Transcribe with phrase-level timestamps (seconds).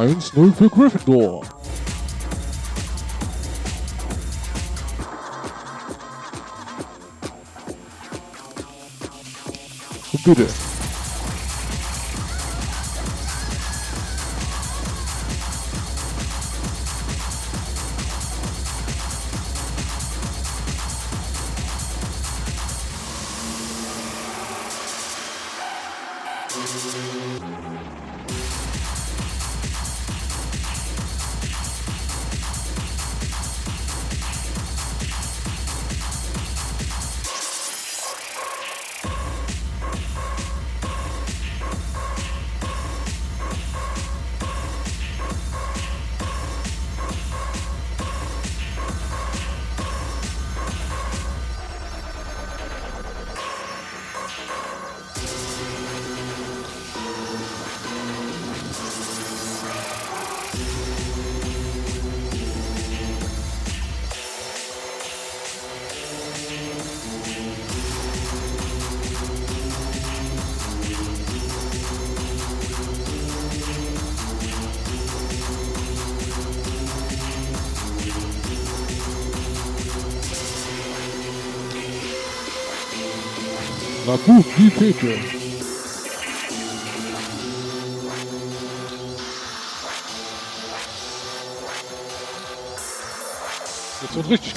[0.00, 1.44] I'm Snow for Gryffindor.
[10.24, 10.69] Bitte.
[84.10, 85.06] Na gut, die Fete.
[94.02, 94.54] Jetzt wird richtig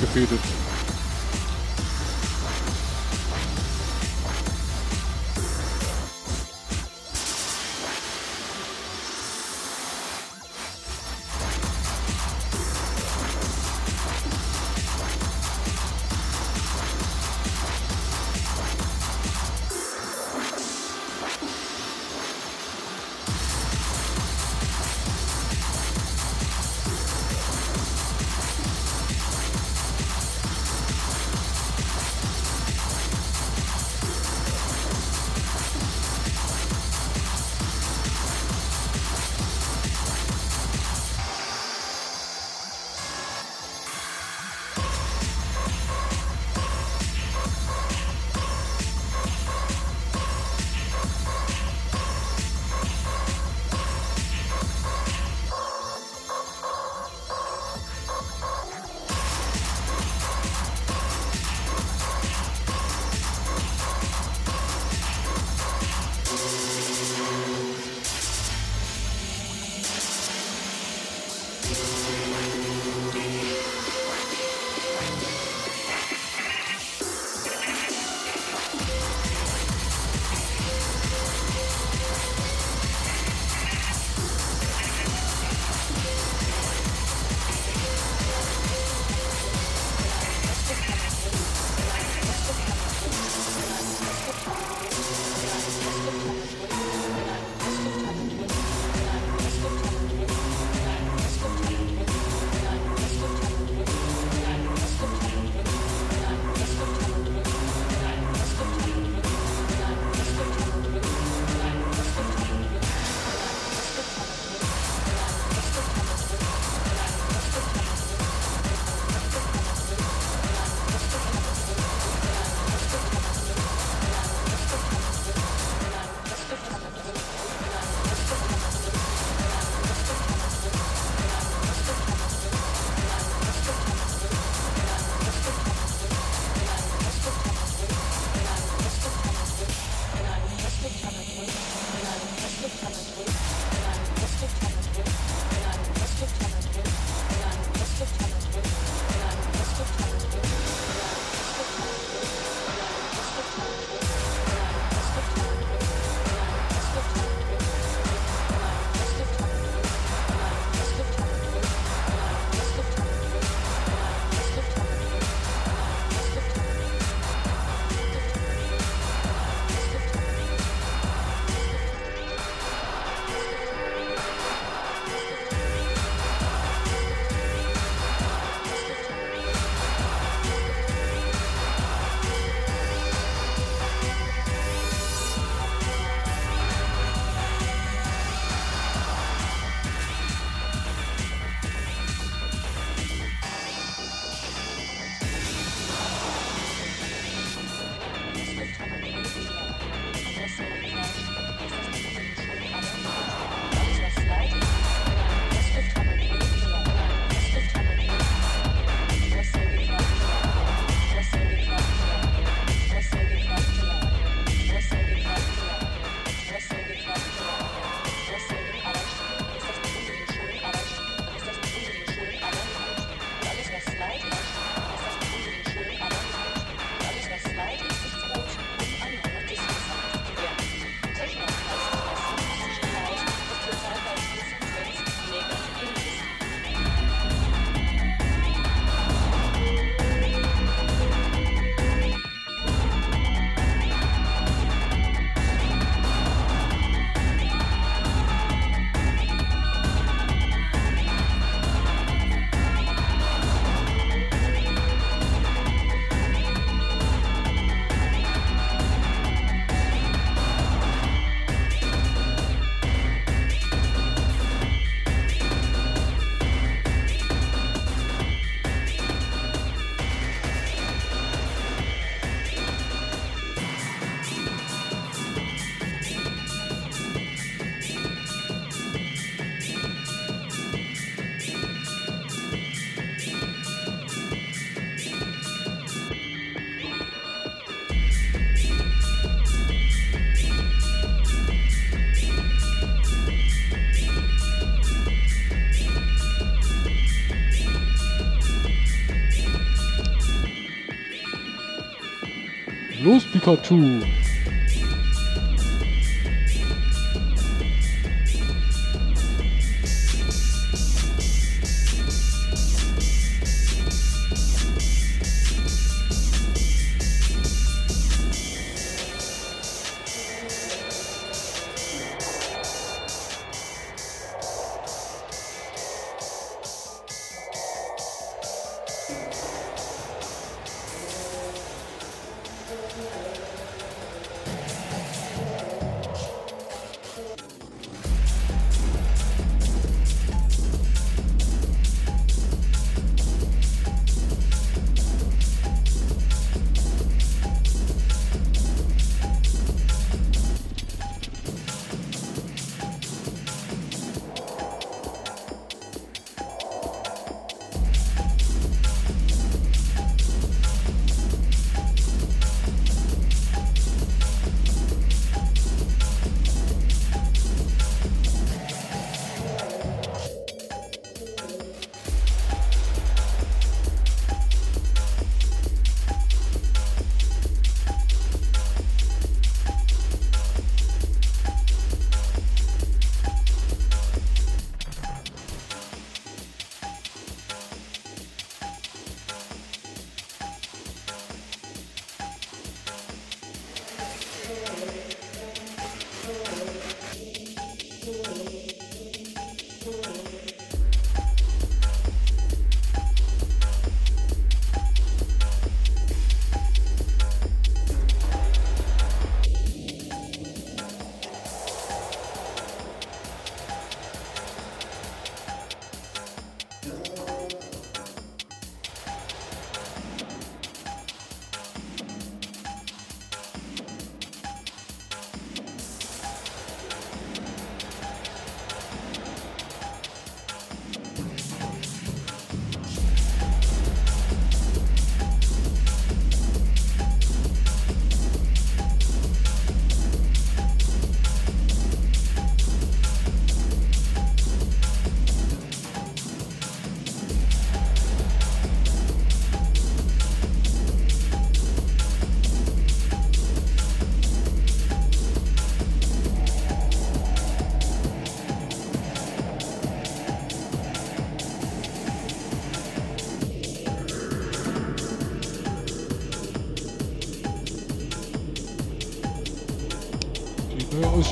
[303.45, 304.22] Anchor 2.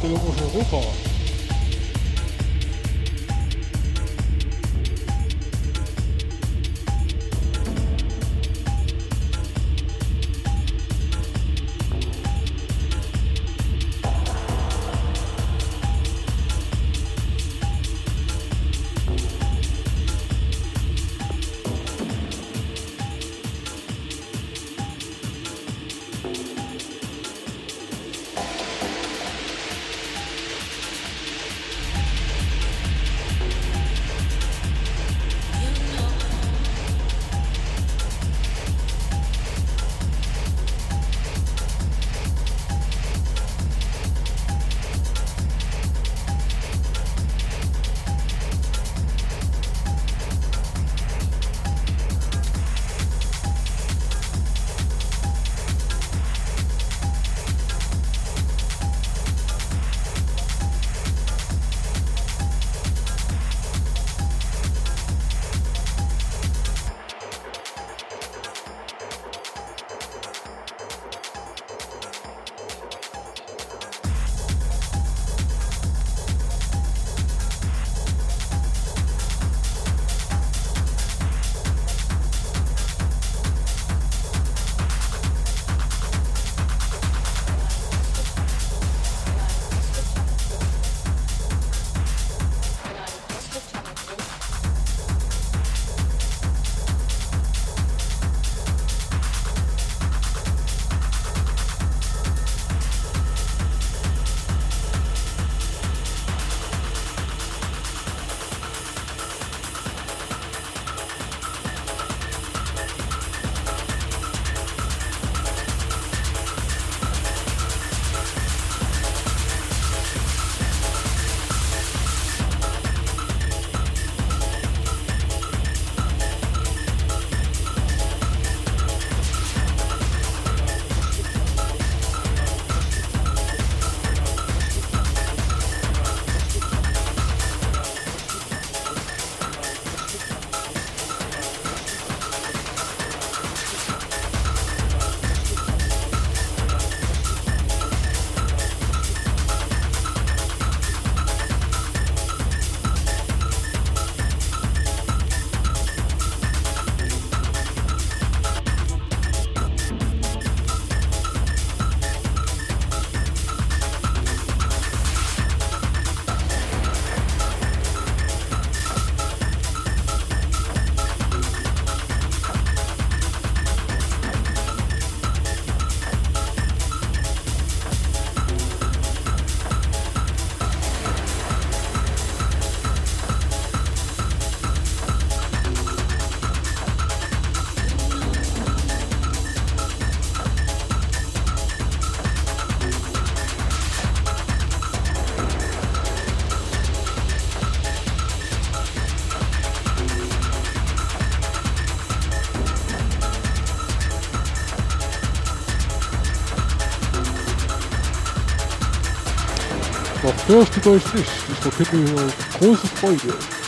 [0.01, 1.00] que le rouge rouge.
[210.51, 211.95] 洋服と一緒にし、結構
[212.59, 213.60] 高速っぽい。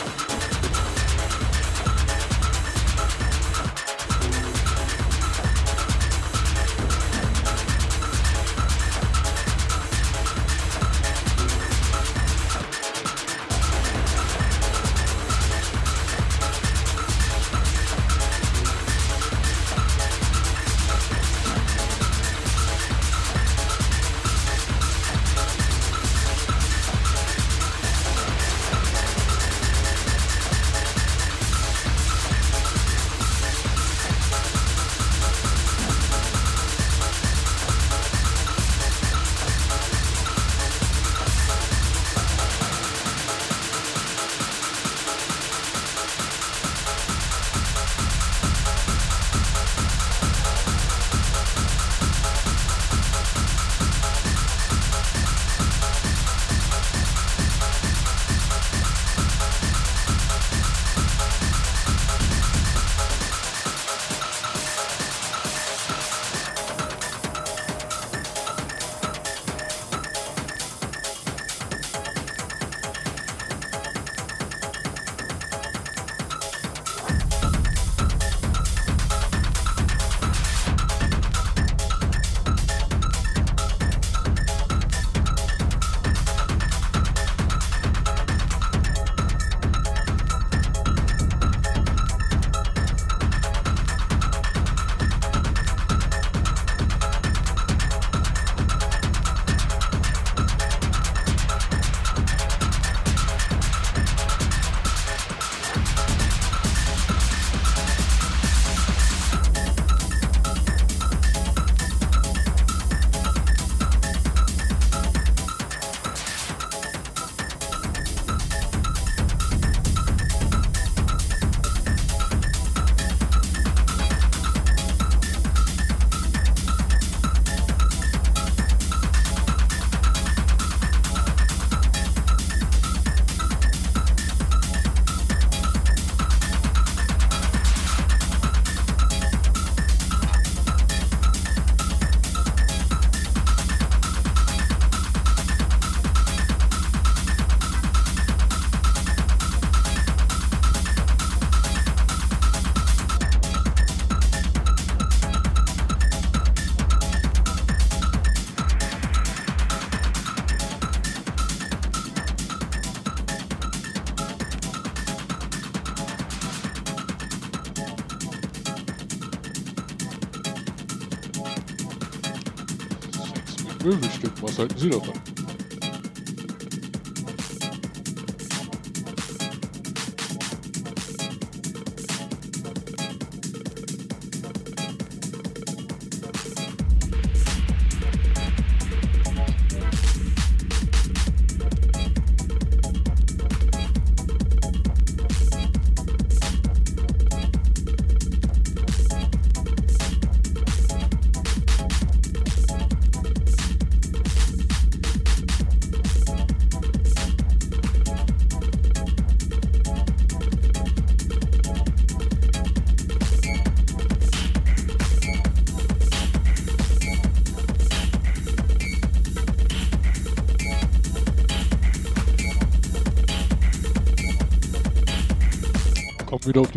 [173.84, 175.33] ルールしてまあ、自由だから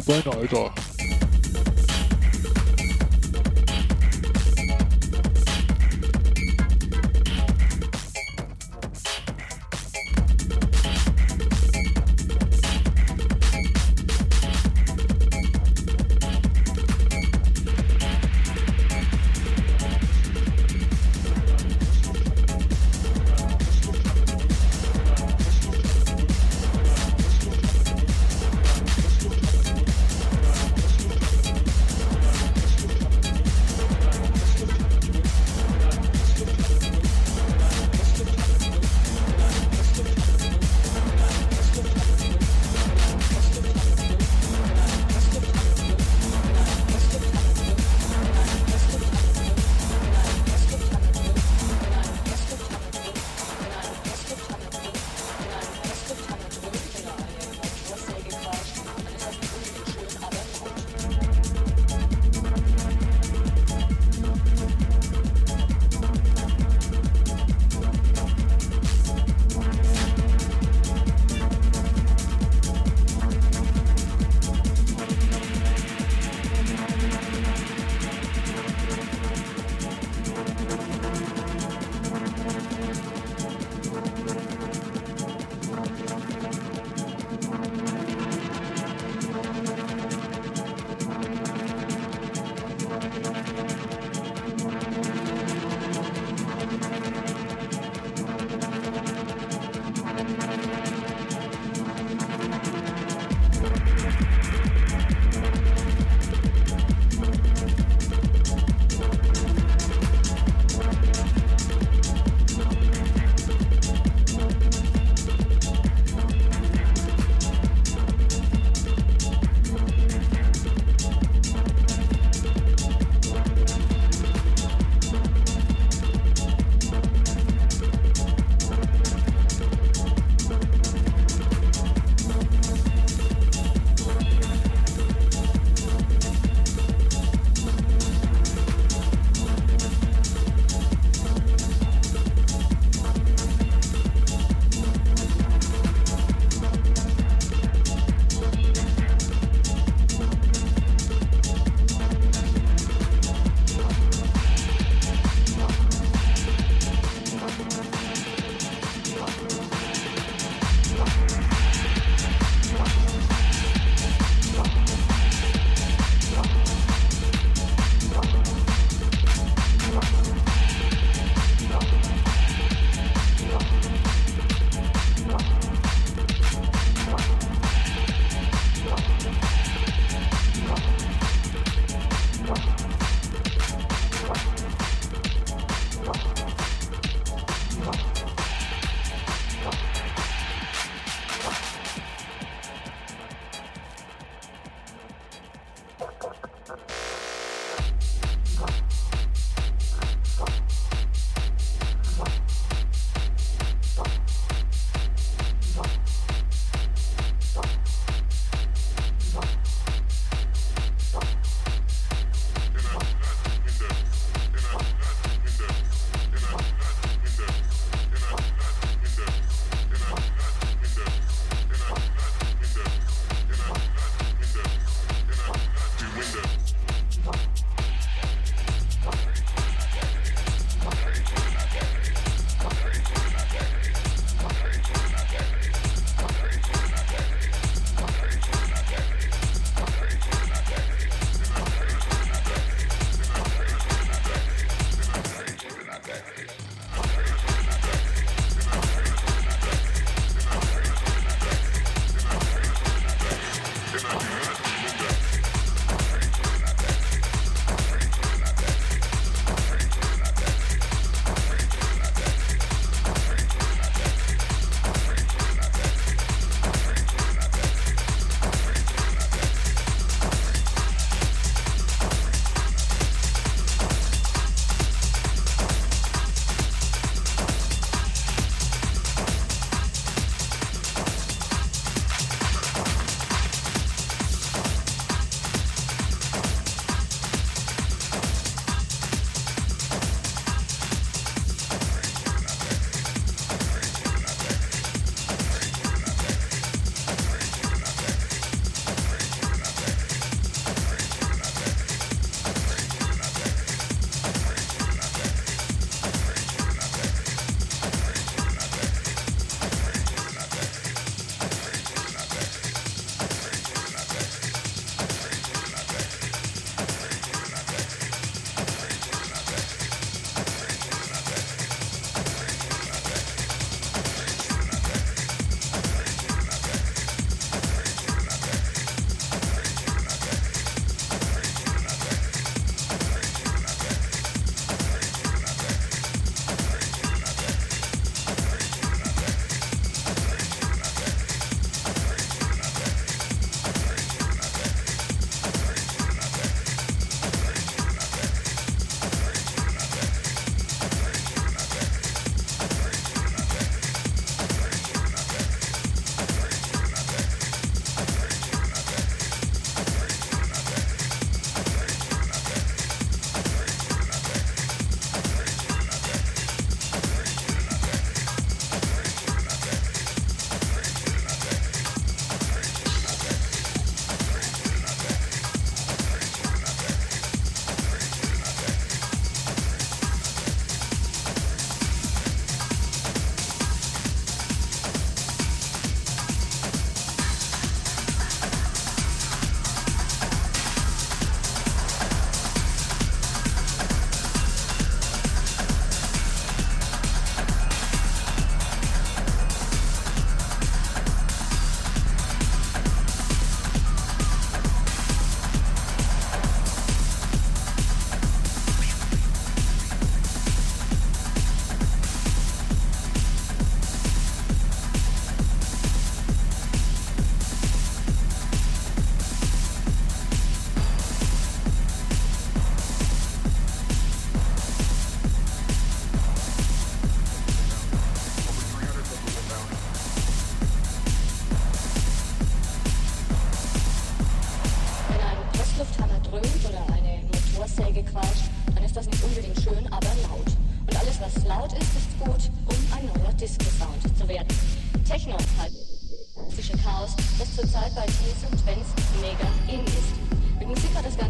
[0.08, 0.97] 关找一找。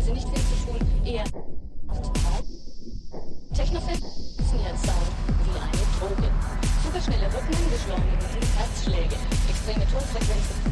[0.07, 1.23] sie nicht viel zu tun, eher
[1.87, 2.45] auf den Raum.
[3.53, 5.11] Technofilm funktioniert Sound
[5.43, 6.31] wie eine Droge.
[6.83, 8.17] Superschnelle Rhythmen, geschlagene
[8.57, 9.15] Herzschläge,
[9.49, 10.66] extreme Tonfrequenzen.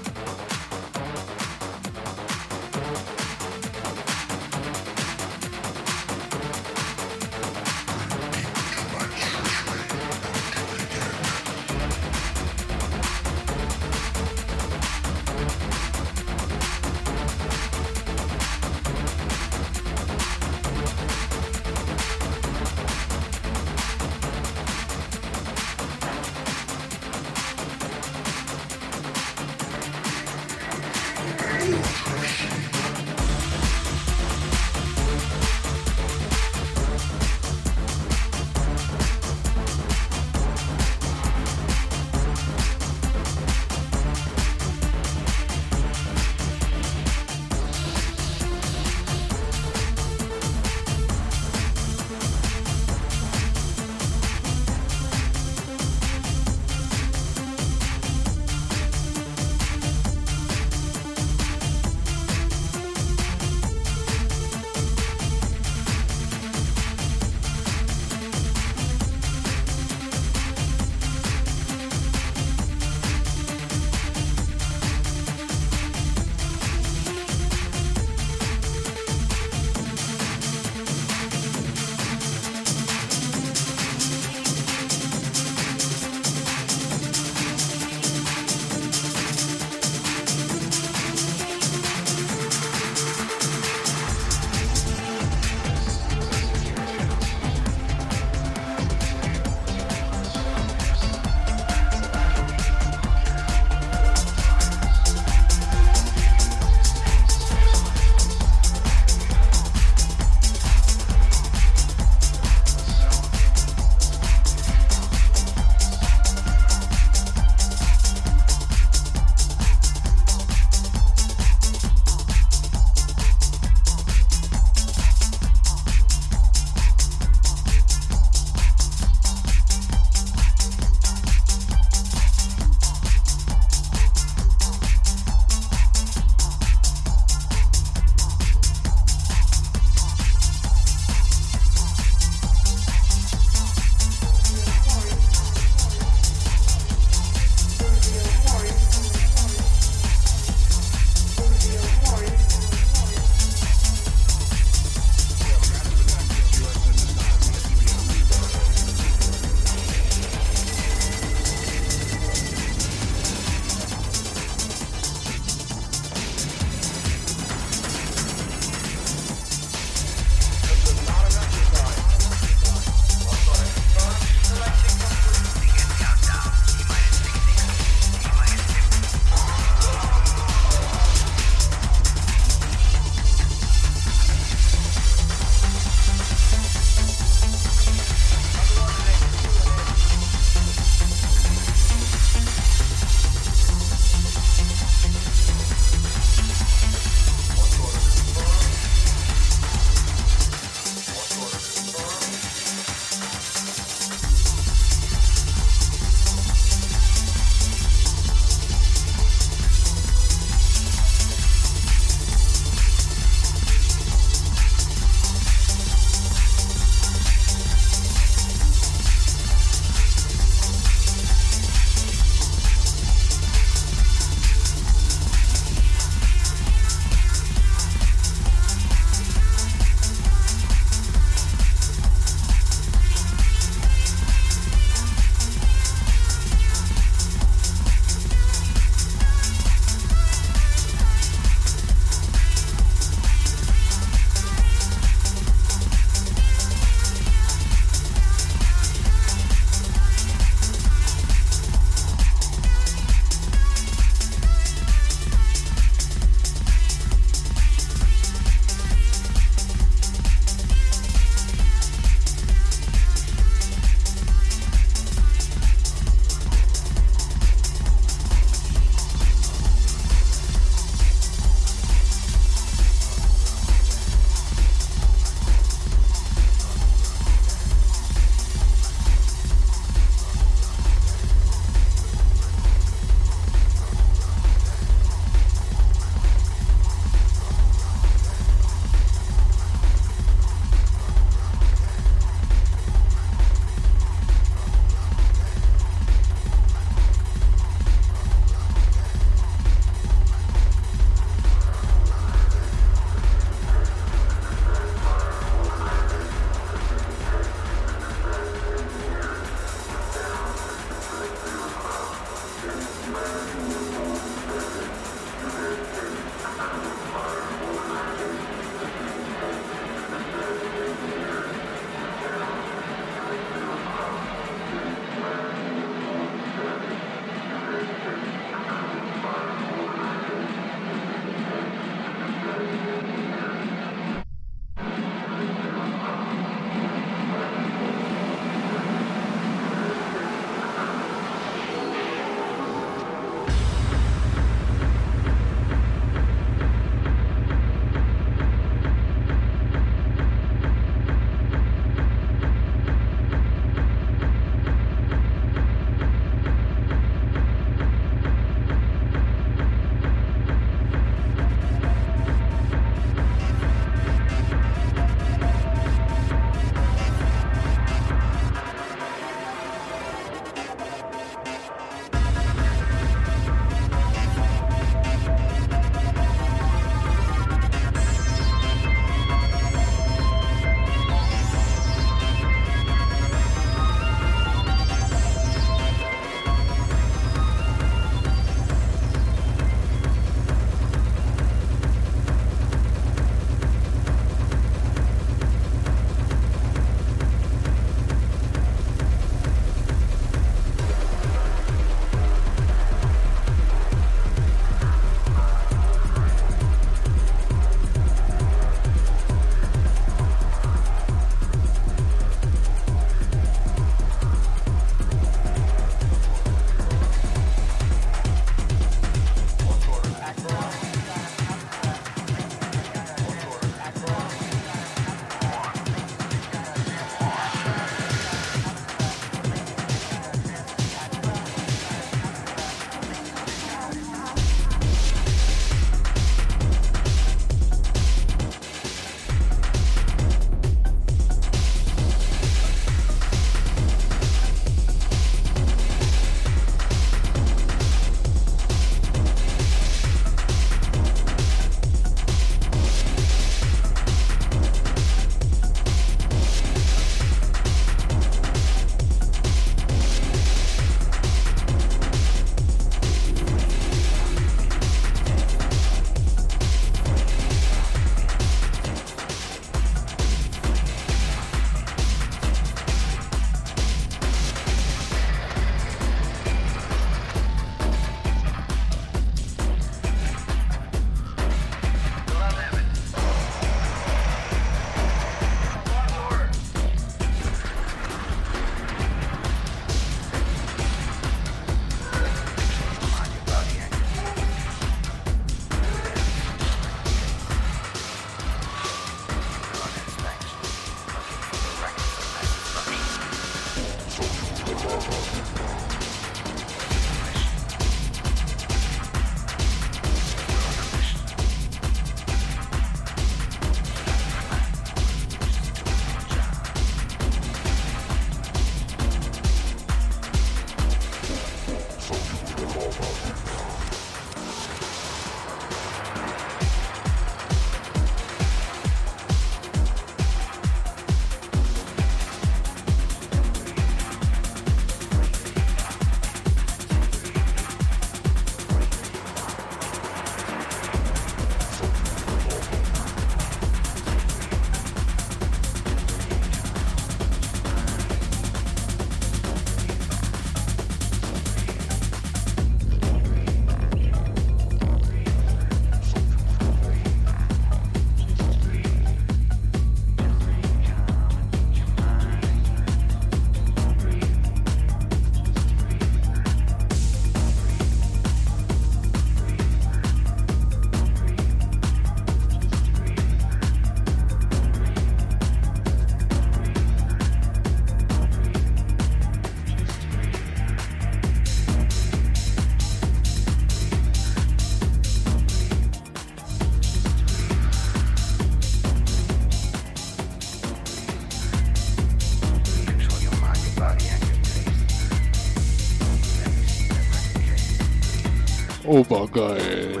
[598.93, 600.00] Oh my god.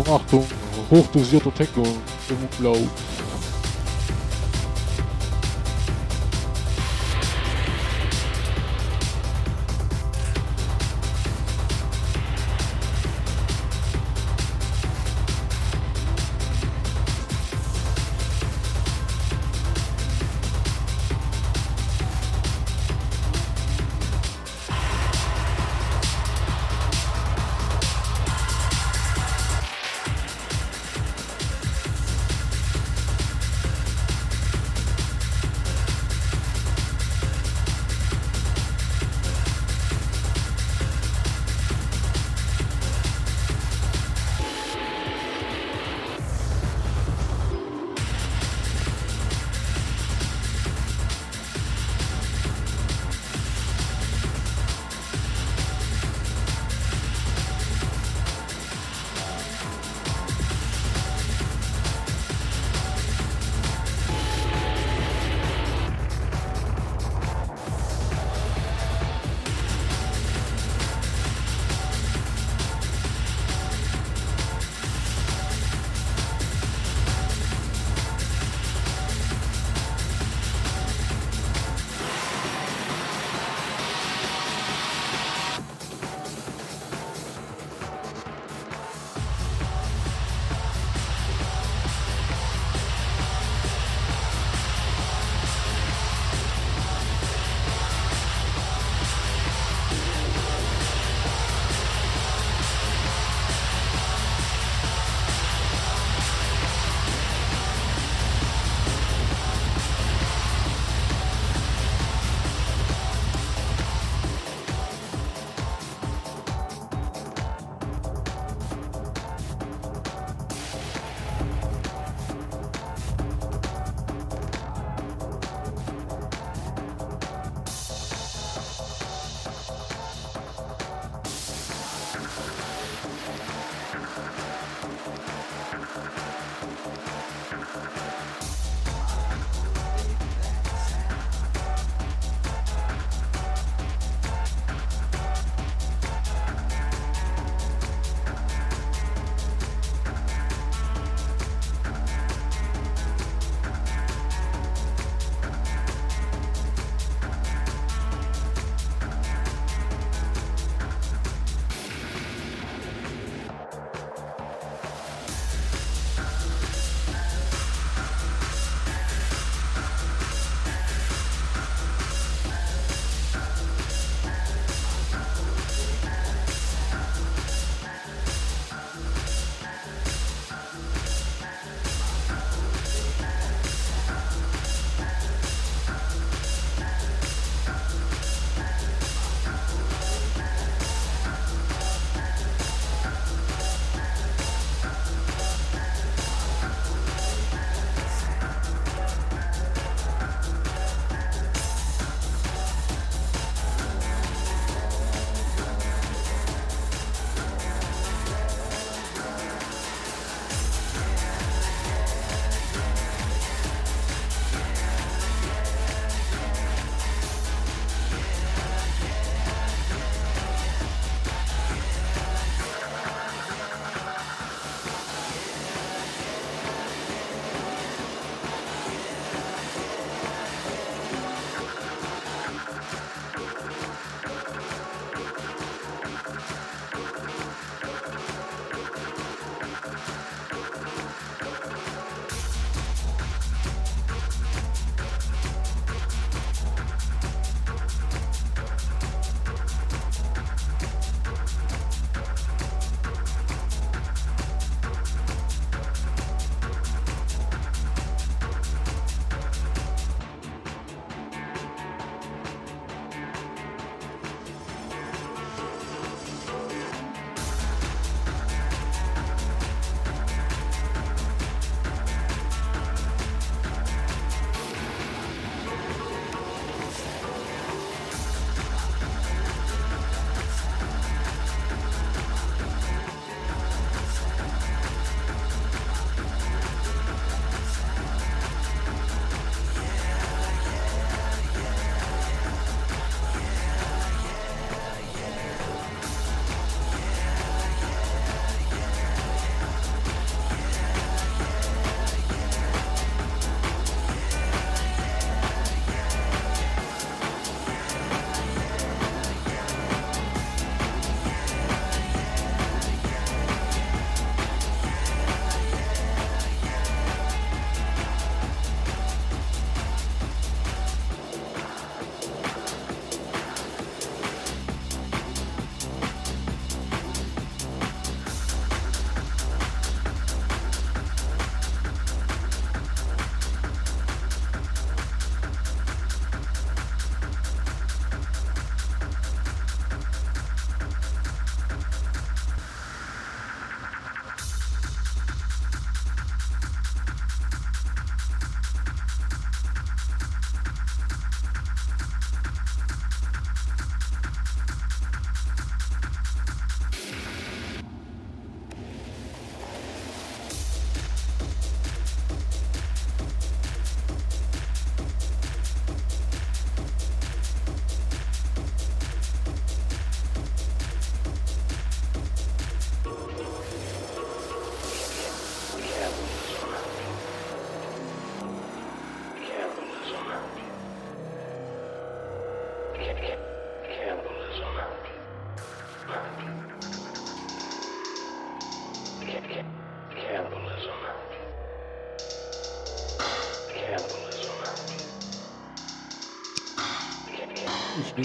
[0.00, 0.46] Achtung, Achtung,
[0.90, 2.78] hochdosierter Techno im Umlauf.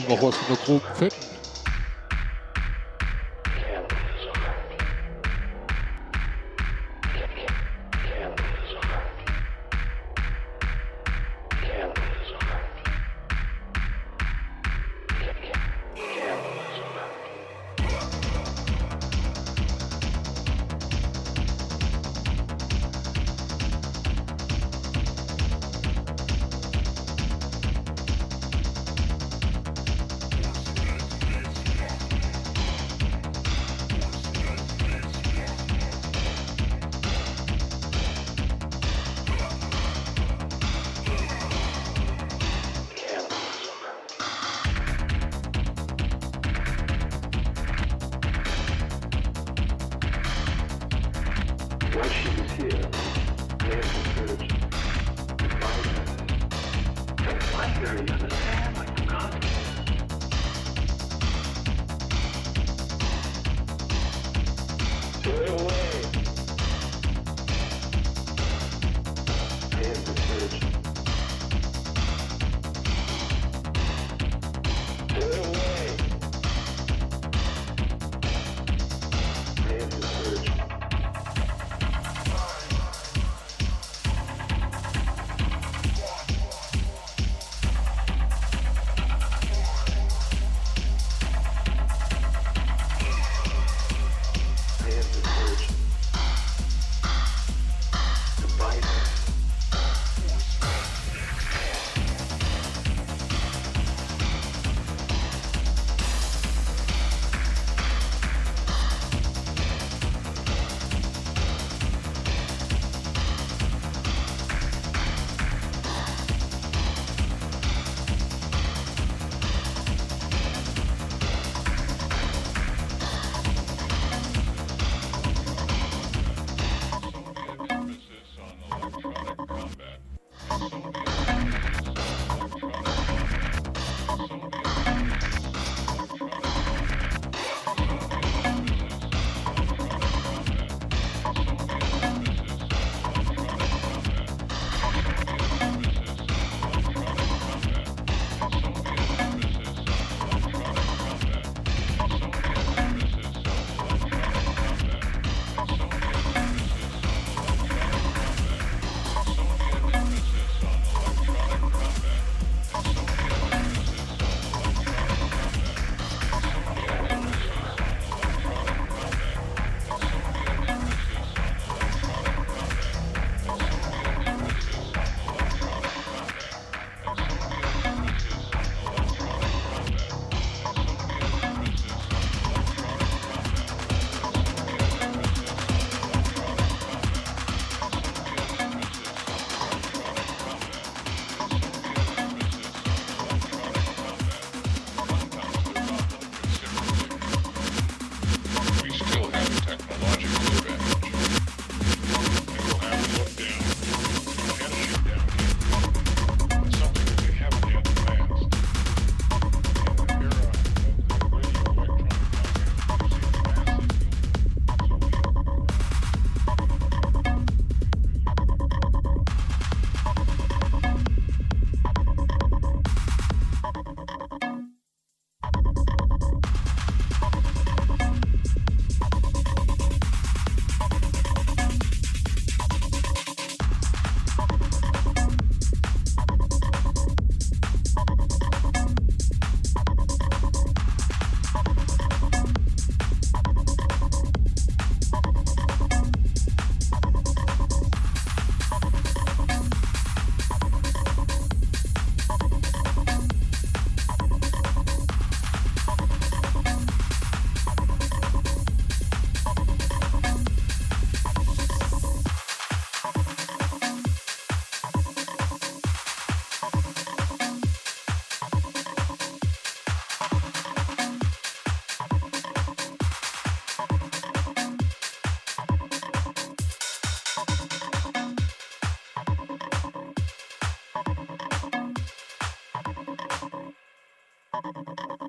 [0.07, 1.24] Was von der groben Fetten.
[284.65, 285.24] ハハハハ!